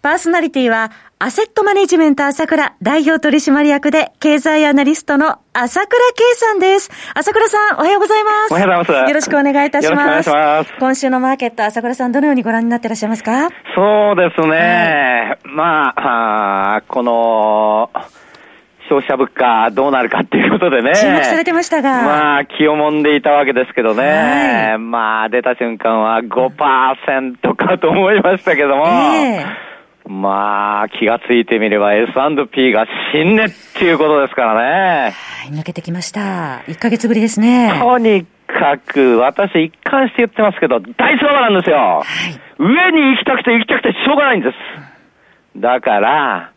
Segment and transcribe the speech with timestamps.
[0.00, 6.88] パーソナリティはアセットマネジメント朝倉代表取締役で経済アナリストの朝倉慶さんです。
[7.14, 8.52] 朝倉さん、おはようございます。
[8.52, 9.10] おはようございます。
[9.10, 10.08] よろしくお願いいたします。
[10.08, 10.78] よろしくお願いします。
[10.78, 13.48] 今週のマーケット、朝倉さん、どのようにご覧になっていらっしゃいますか？
[13.74, 15.36] そうですね。
[15.44, 17.90] はい、まあ、あこの、
[18.88, 20.94] 消費者物価どうなるかっていうことでね。
[20.94, 22.02] 注目されてましたが。
[22.02, 24.04] まあ、気をもんでいたわけですけどね。
[24.70, 28.86] はい、まあ、出た瞬間は5%かと思いましたけども。
[28.86, 29.67] えー
[30.08, 33.48] まあ、気がついてみれば S&P が死んねっ
[33.78, 35.12] ていうことですからね。
[35.12, 36.62] はい、抜けてきました。
[36.66, 37.78] 1ヶ月ぶりですね。
[37.78, 41.76] とにかく、私一貫して言ってますけど、大相場なんですよ。
[41.76, 44.56] はい、上に行きたくて行きたくてしょうがないんです。
[45.60, 46.52] だから、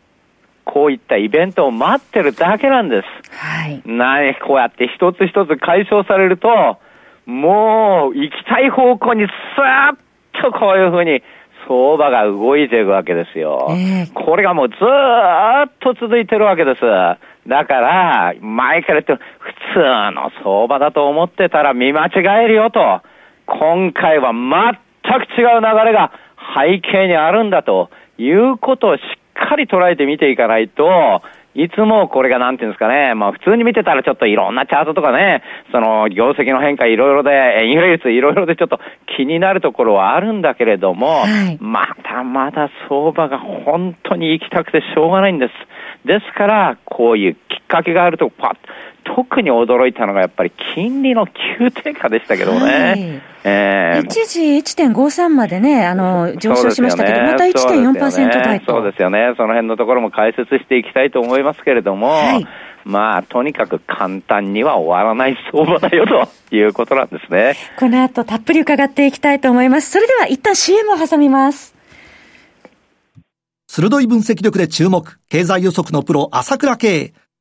[0.64, 3.36] こういったイベントを待ってるだけなんです。
[3.36, 3.82] はい。
[3.84, 6.78] なこうやって一つ一つ解消されると、
[7.26, 11.22] もう行きたい方向にスーッとこういうふうに
[11.72, 13.68] 相場が動いていくわけですよ。
[13.70, 16.80] えー、これがもうずーっと続いてるわけです。
[16.82, 19.78] だから、前から言って普通
[20.12, 23.00] の相場だと思ってたら見間違えるよと。
[23.46, 26.12] 今回は全く違う流れが
[26.56, 31.22] 背景にあるんだということをしっかり捉えて見ていかないと、
[31.54, 38.78] いつもこれがなんていうんですかね、まあ普通に見てたらちょっといろんなチャートとかね、その業績の変化いろいろで、インフレ率いろいろでちょっと
[39.16, 45.52] 気になるところはあるんだけれども、はい、まだまだ相場が本当に行きたくてしょうがないんです。
[46.06, 48.56] ですから、こういうきっかけがあるとパッ
[49.04, 52.60] 特に驚いたのがやっぱり金利の急低下でしたけどね。
[52.60, 58.72] はいえー、一時1.53までね、あの、上昇しましたけど、ね、また1.4%台と。
[58.72, 59.34] そうですよね。
[59.36, 62.46] その辺のところも解説していきたいと思いますけれども、はい、
[62.84, 67.56] まあ、とにかく簡単には終わらない相場だよということなんですね。
[67.78, 69.90] この後たっぷり伺っていきたいと思います。
[69.90, 71.74] それでは一旦 CM を挟みます。
[73.66, 77.14] 鋭い分析力で注目、経済予測のプロ、朝倉慶。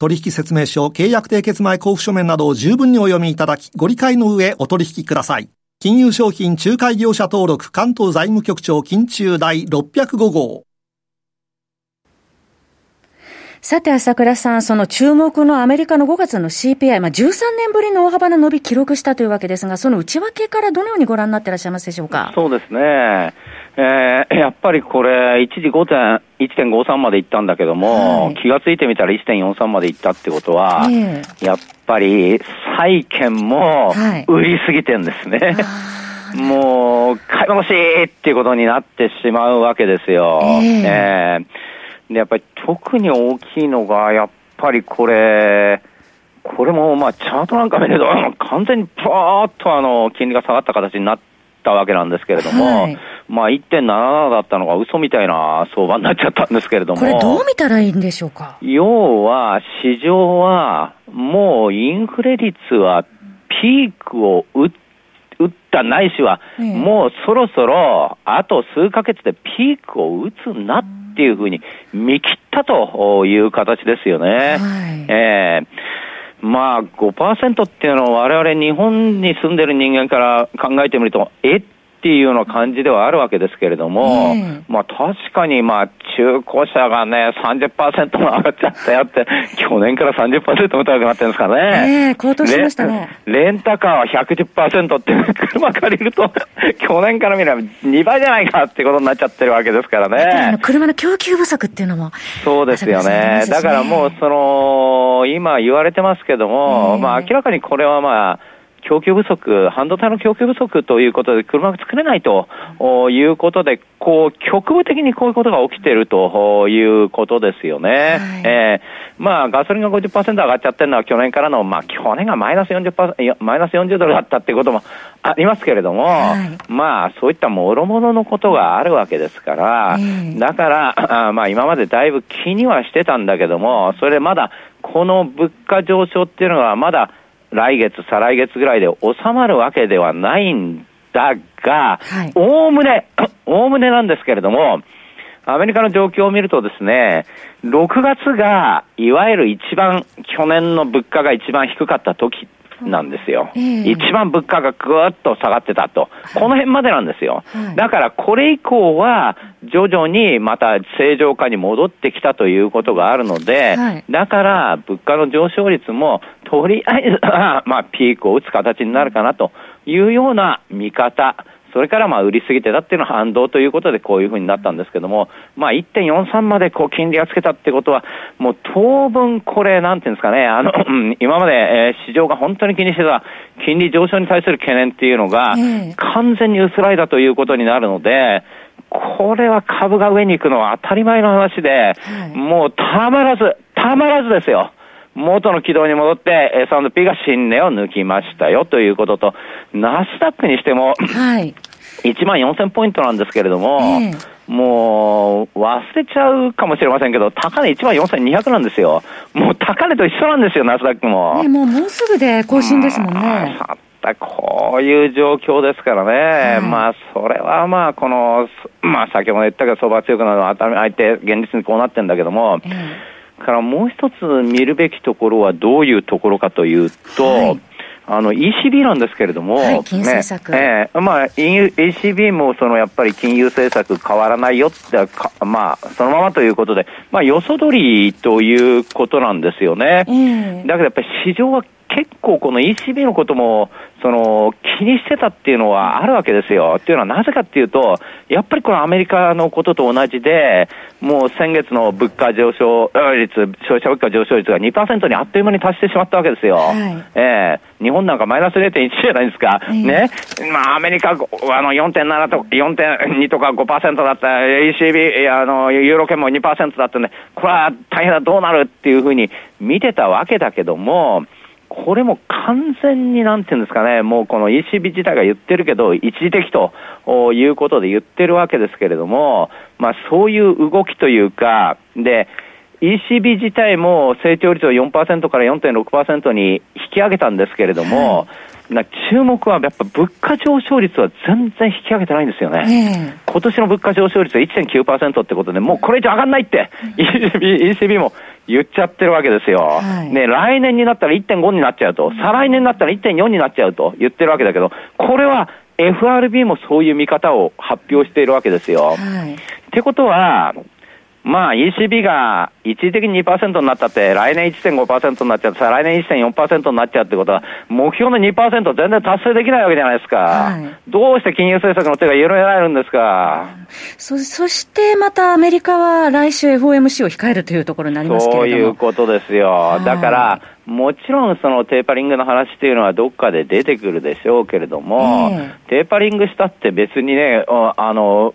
[0.00, 5.48] 取引説明書、契約締結前交付書面などを十分にお読みいただき、ご理解の上お取引ください。
[5.78, 10.64] 金融商品仲介業者登録関東財務局長金中第605号。
[13.60, 22.32] さて、朝倉さん、その注目のアメリカの5月の CPI、まあ、13年ぶりの大幅な伸び記録したというわけですが、その内訳からどのようにご覧になっていらっしゃいますでしょうか？
[22.34, 23.32] そうですね。
[23.76, 32.40] えー、やっぱりこれ、一時1.53までいったんだけども、はい、気がついてみたら1.43までいったってことは、えー、やっぱり
[32.78, 33.92] 債券も
[34.28, 35.38] 売りすぎてんですね。
[35.38, 37.66] はい、もう、買い戻し
[38.04, 40.40] っていうことになってしまうわけですよ。
[40.42, 45.82] えー、えー、で、やっぱり特に大きいのが、やっぱりこれ、
[46.44, 48.06] これもまあチャートなんか見ると、
[48.38, 51.18] 完全にパーッとあの、金利が下がった形になっ
[51.64, 52.98] たわけなんですけれども、はい
[53.28, 57.00] まあ、1.77だったのが嘘みたいな相場になっちゃったんですけれども。
[57.00, 58.58] これどう見たらいいんでしょうか？
[58.60, 63.04] 要は、市場は、もうインフレ率は
[63.48, 64.70] ピークを打っ
[65.70, 70.84] たないしは、もうそろそろ、あと数ヶ月でピークを打つなっ
[71.16, 71.60] ていうふうに
[71.92, 74.28] 見切ったという形ですよね。
[74.28, 75.66] はい、えー
[76.40, 81.62] まあ5%っていうのは我々日本に住んでる人間から考えてみると、えっ
[82.04, 84.34] っていうような感じではあるわけですけれども、
[84.68, 92.10] まあ確かにまあ中古車がね、30%も上がっちゃったよって、 去年から30%も高くなってるんですかね。
[92.10, 93.08] えー、高騰しましたね。
[93.24, 95.14] レンタカーは110%って、
[95.48, 96.30] 車借りると、
[96.78, 100.58] 去年から見れば2倍じゃないかってことになっちゃってるわけですからね。
[100.60, 102.10] 車の供給不足っていうのも。
[102.44, 103.44] そうですよね。
[103.48, 108.53] だからもうその、今言われてますけども、まあ明らかにこれはまあ、
[108.88, 112.48] 供給不足、半導体の供給不足ということで車が作れないと
[113.10, 117.90] いうことで、こう、局部的にこういうことが起きているということですよね。
[117.90, 124.82] はい、えー、まあ、ガソリンが50%上がっちゃってるのは去年からの、まあ、去年がマイナス40%、マイナス40ドルだったっていうことも
[125.22, 129.98] ありますけれども、はい、まあ、そういったもろもろのことがあるわけですから、
[130.38, 134.50] だから、あまあ、今までだいぶ気にはしてたんだけども、それでまだ、
[134.82, 137.10] この物価上昇っていうのはまだ
[137.54, 142.00] 来月、再来月ぐらいで収まるわけではないんだが、
[142.34, 143.06] おおむね、
[143.46, 144.82] おおむねなんですけれども、
[145.46, 147.26] アメリカの状況を見るとですね、
[147.64, 150.04] 6月が、いわゆる一番、
[150.36, 152.48] 去年の物価が一番低かった時
[152.82, 153.50] なんですよ。
[153.54, 156.08] えー、一番物価がぐーっと下がってたと。
[156.34, 157.44] この辺までなんですよ。
[157.46, 169.52] はい、だからこれ以降は徐々にまた正常化に戻ってきたということがあるので、はい、だから物価の上昇率もとりあえずまあピークを打つ形になるかなと
[169.86, 171.36] いうような見方。
[171.74, 178.04] それからまあ売りすぎてたっていうのは反動ということでこういうふうになったんですけども、まあ1.43までこう金利がつけたってことは、
[178.38, 180.72] もう当分これ、なんていうんですかね、あの、
[181.18, 183.24] 今まで、え市場が本当に気にしてた
[183.64, 185.54] 金利上昇に対する懸念っていうのが、
[185.96, 188.44] 完全に薄らいだということになるので、
[188.88, 191.94] これは株が上に行くのは当たり前の話で、
[192.34, 194.70] もうたまらず、たまらずですよ。
[195.14, 199.34] 元の軌道に戻って、S&P が新値を抜きましたよということと、
[199.72, 201.54] ナスダックにしても、はい、
[202.04, 209.02] 1万4000ポイントなんですけれども、えー、もう忘れちゃうかもしれませんけど、高値1万4200なんですよ。
[209.32, 211.42] もう高値と一緒なんですよ、ナスダックも。
[211.42, 213.58] ね、もうもうすぐで更新ですもんね。
[214.20, 218.48] こういう状況ですからね、まあ、それはまあ、この、
[218.82, 223.14] まあ、先ほど言ったけど、相場強くなるのは相手、現実にこうなってるんだけども、えー
[223.44, 227.60] からもう一つ見るべきところはどういうところかというと、はい、
[228.06, 235.08] あの ECB なんですけれども、はい、金融政策、ねえー、まあ、ECB もそのやっぱり金融政策変わらないよって
[235.44, 240.04] まあ、そのままということで、まあ、よそ取りということなんですよね。
[240.66, 243.70] だけどやっぱり市場は結構この ECB のことも、
[244.02, 246.76] その、気にしてたっていうのはあるわけですよ。
[246.78, 247.96] っていうのはなぜかっていうと、
[248.28, 250.68] やっぱりこのアメリカのことと同じで、
[251.00, 256.56] もう先月の物価上昇率、消費者物価上昇率が2%にあっという間に達してしまったわけですよ。
[256.56, 259.60] はい、ええー、日本なんかマイナス0.1じゃないですか。
[259.70, 260.10] ね。
[260.52, 261.14] まあアメリカ、あ
[261.62, 269.30] の4.7とか、4.2とか5%だった ECB、あの、ユーロ圏も2%だったんで、これは大変だ、どうなるっていうふうに
[269.60, 271.26] 見てたわけだけども、
[271.68, 276.72] これも完全になんていうんですかね、もうこの ECB 自体が言ってるけど、一時的と
[277.32, 282.28] いうことで言ってるわけですけれども、まあそういう動きというか、で、
[282.80, 288.26] ECB 自体も成長率を4%から4.6%に引き上げたんですけれども、
[288.70, 293.14] な注目はやっぱ物価上昇率は全然引き上げてないんですよね。
[293.26, 298.12] 今年の物価上昇率は1.9%ってことで、もうこれ以上上がんないって、ECB, ECB も
[298.46, 299.58] 言っちゃってるわけですよ。
[299.58, 305.48] はい、ね、来年になったら1.5になっちゃうと、再来年になったら1.4になっちゃうと言ってるわけだけど、これは
[305.78, 308.90] FRB もそういう見方を発表しているわけですよ。
[308.90, 309.36] はい、っ
[309.72, 310.54] てことは、
[311.24, 320.16] まあ ECB が一時的に2%になったって、来年1.5%になっちゃって、再来年1.4%になっちゃうってことは、目標の2%全然達成できないわけじゃないですか。
[320.16, 323.48] はい、どうして金融政策の手が緩められるんですか。
[323.96, 329.48] そそしてまたアメリカは来週 FOMC を控えるというところになりますけれどもそういうことですよ。
[329.50, 338.34] はい、だから、もちろんそのテーパリングの話っていうのはどっかで出てくるでしょうけれども、えー、テーパリングしたって別にね、あの、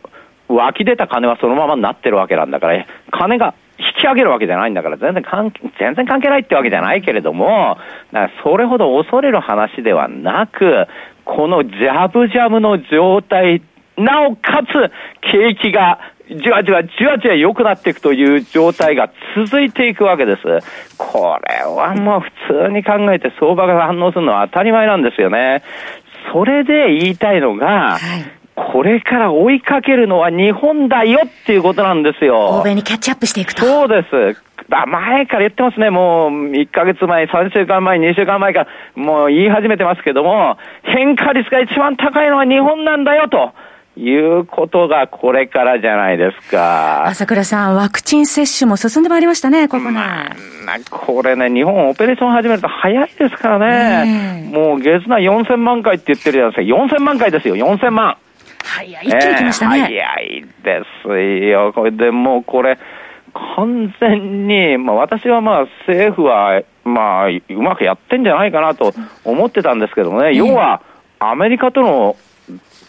[0.50, 7.78] 湧き出た金はそのままになってるわけなんだから、金が引き上げるわけじゃないんだから、全然関係、全然関係ないってわけじゃないけれども、
[8.12, 10.88] だからそれほど恐れる話ではなく、
[11.24, 13.62] このジャブジャブの状態、
[13.98, 14.92] なおかつ
[15.32, 20.42] 景気がじわじわじわじわ良くなっていくという状態が続いていくわけです。
[20.98, 25.64] これはもう普通に考えて相場が反応するのは当たり前なんですよね。
[26.34, 32.60] それで言いたいのが、はいこれから追いかけるのは日本だよっていうことなんですよ。
[32.60, 33.64] 欧米にキャッチアップしていくと。
[33.64, 34.42] そうです。
[34.70, 35.90] 前から言ってますね。
[35.90, 43.54] もう1ヶ月前、3週間前、2週間前から、もう言い始めてますけども、変化率が一番高いのは日本なんだよと。
[43.98, 47.06] いうことがこれからじゃないですか。
[47.08, 49.92] 朝倉さん、ワクチン接種も進んでまいりましたね、ここね。
[49.92, 50.30] まあ、
[50.90, 53.60] これね、日本オペレーション始めると早いですから
[54.06, 54.50] ね。
[54.54, 56.98] もう月内4000万回って言ってるじゃないですか。
[56.98, 58.16] 4000万回ですよ、4000万。
[58.80, 59.82] 早い、一気に来ましたね。
[59.82, 61.20] 早いです
[61.50, 61.74] よ。
[61.74, 62.78] これでもうこれ、
[63.56, 68.94] 完全に、まあ、私はまあ政府は、まあ、うまくやってんじゃないかなと
[69.24, 70.82] 思ってたんですけどね、要は
[71.20, 72.16] アメリカとの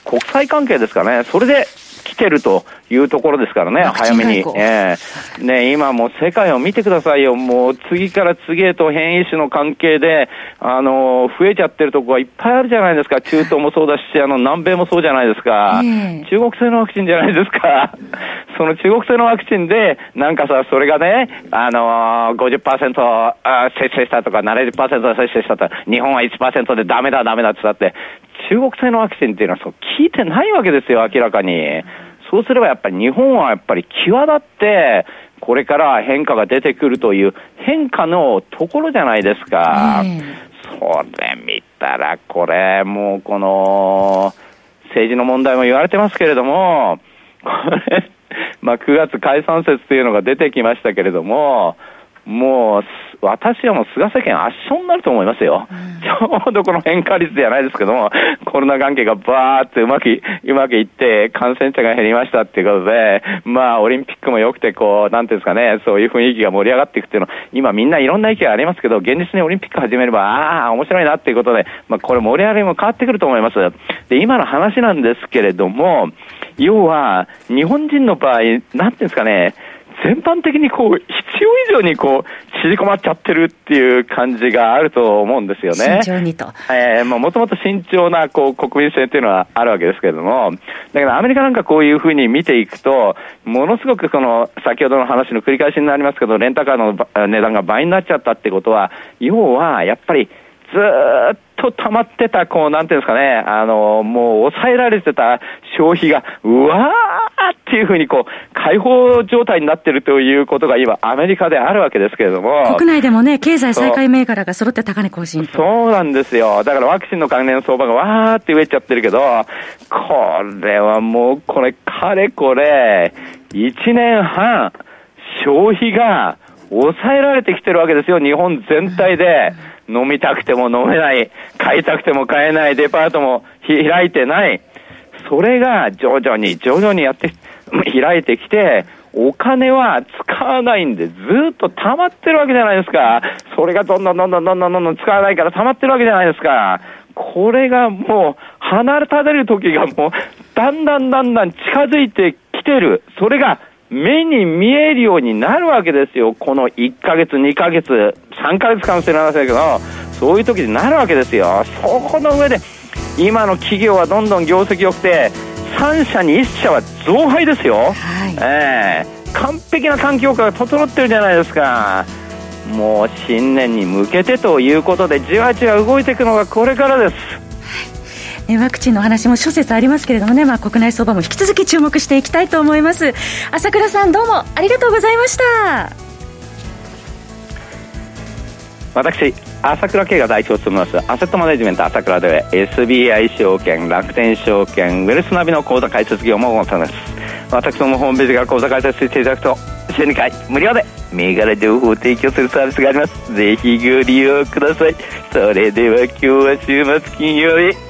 [0.05, 1.67] 国際関係ですかね、それで
[2.01, 4.39] 来てるというところですからね、早めに。
[4.57, 7.35] えー、ね、今もう世界を見てくださいよ。
[7.35, 10.29] もう次から次へと変異種の関係で、
[10.59, 13.21] あの、増えちゃってるとこがいっぱいあるじゃないですか。
[13.21, 15.81] 中東もそうだし、あの、南米もそうじゃないですか。
[15.85, 17.93] えー、中国製のワクチンじゃないですか。
[18.57, 23.01] その中国製のワクチンで、なんかさ、それがね、あのー、50%
[23.43, 27.95] あ接種したとか70%接種したとか、日本は1%でダメだダメだって言ったって、
[28.49, 31.83] 中国製のワクチンっていうのはそう効いてないわけですよ、明らかに。
[32.31, 35.07] そうすればやっぱり日本はやっぱり際立って、
[35.41, 40.03] これから変化が出てくるという変化のところじゃないですか。
[40.79, 44.33] それ見たら、これ、もうこの、
[44.89, 46.99] 政治の問題も言われてますけれども、
[47.43, 47.51] こ
[47.89, 48.11] れ、
[48.61, 51.77] まあ9月解散説というのが出てきましたけれども、
[52.25, 52.85] もう、
[53.23, 55.69] 私はもう菅政権圧勝になると思いますよ。
[55.71, 58.11] うん、ちょうどこの変化率じゃないですけども、
[58.47, 73.57] コロナ関係がバーってうまく、うまくいって、感染者が減りましたっていうことで、まあ、オリンピックも良くて、こう、なんていうんですかね、そういう雰囲気が盛り上がっていくっていうの、今みんないろんな意見がありますけど、現実にオリンピック始めれば、ああ、面白いなっていうことで、まあ、これ盛り上がりも変わってくると思います。
[74.09, 76.09] で、今の話なんですけれども、
[76.59, 79.55] 要は、日本人の場合、なんていうんですかね、
[80.05, 81.09] 全般的にこう、必
[81.43, 86.01] 要以上にこう、縮こまっちゃってるっていう感じがあると思うんですよね。
[86.03, 86.47] 慎重にと。
[86.71, 90.53] えー、まあ、もともと慎重な、こう、国民性っていうのはあるわけですけれども、
[90.93, 100.29] だけどアメリカなんかこういうふうに見ていくと、ものすごくその、先ほどの話の繰り返しになりますけど、レンタカーの値段が倍になっちゃったってことは、要は、やっぱり、
[100.73, 100.79] ず
[101.33, 105.41] っと溜まってた、こう、なんていうんですかね、あの、もう抑えられてた
[105.77, 112.75] 消費が、うわーっていうふうにこう、解放状態になってるということが今、アメリカであるわけですけれども。
[112.77, 116.65] 国内でもね、経済再開銘柄が揃って高値更新そうなんですよ。
[116.65, 119.21] だからワクチンの関連相場がわーって増えちゃってるけど、
[119.91, 123.13] これはもう、これ、かれこれ、
[123.53, 124.73] 1年半、
[125.45, 126.39] 消費が
[126.71, 129.53] 抑えられてきてるわけですよ、日本全体で。
[129.89, 134.61] 飲みたくても飲めない、買いたくても買えない、デパートも開いてない。
[135.29, 137.33] それが徐々に徐々にやって、
[138.01, 141.15] 開いてきて、お金は使わないんで、ず
[141.51, 143.21] っと溜まってるわけじゃないですか。
[143.57, 146.81] それがどんどんどんどんどんどんどん使わないから溜まってるわけじゃないですか。
[147.15, 150.11] これがもう、離れたれる時がもう、
[150.55, 153.03] だんだんだんだん近づいてきてる。
[153.19, 153.59] それが、
[153.91, 156.35] 目に見えるようになるわけですよ。
[156.39, 159.81] この1ヶ月、2ヶ月、3ヶ月かもしれませんけど、
[160.13, 161.65] そういう時になるわけですよ。
[161.83, 162.59] そこの上で、
[163.19, 165.33] 今の企業はどんどん業績良くて、
[165.77, 167.75] 3社に1社は増配ですよ。
[167.75, 167.95] はい、
[168.41, 172.05] えー、完璧な環境下が整ってるじゃないですか。
[172.73, 177.50] もう新年に向けてということで、じわじわ動いていくのがこれからです。
[178.59, 183.15] ワクチンの話も諸説ありますけれどもね、まあ、国内相場も引き続き注目していきたいと思います。
[183.51, 185.93] 朝倉さんどうもありがとうございました。
[188.95, 196.93] 私朝倉慶が代表を務めますアセットマネジメント朝倉では SBI 証券楽天証券ウェルスナビの口座開設業務を行います。
[197.53, 199.59] 私どもホームページから口座開設していただくと
[199.95, 203.35] 週2回無料で銘柄情報を提供するサービスがあります。
[203.35, 204.97] ぜひご利用ください。
[205.33, 207.90] それでは今日は週末金曜日。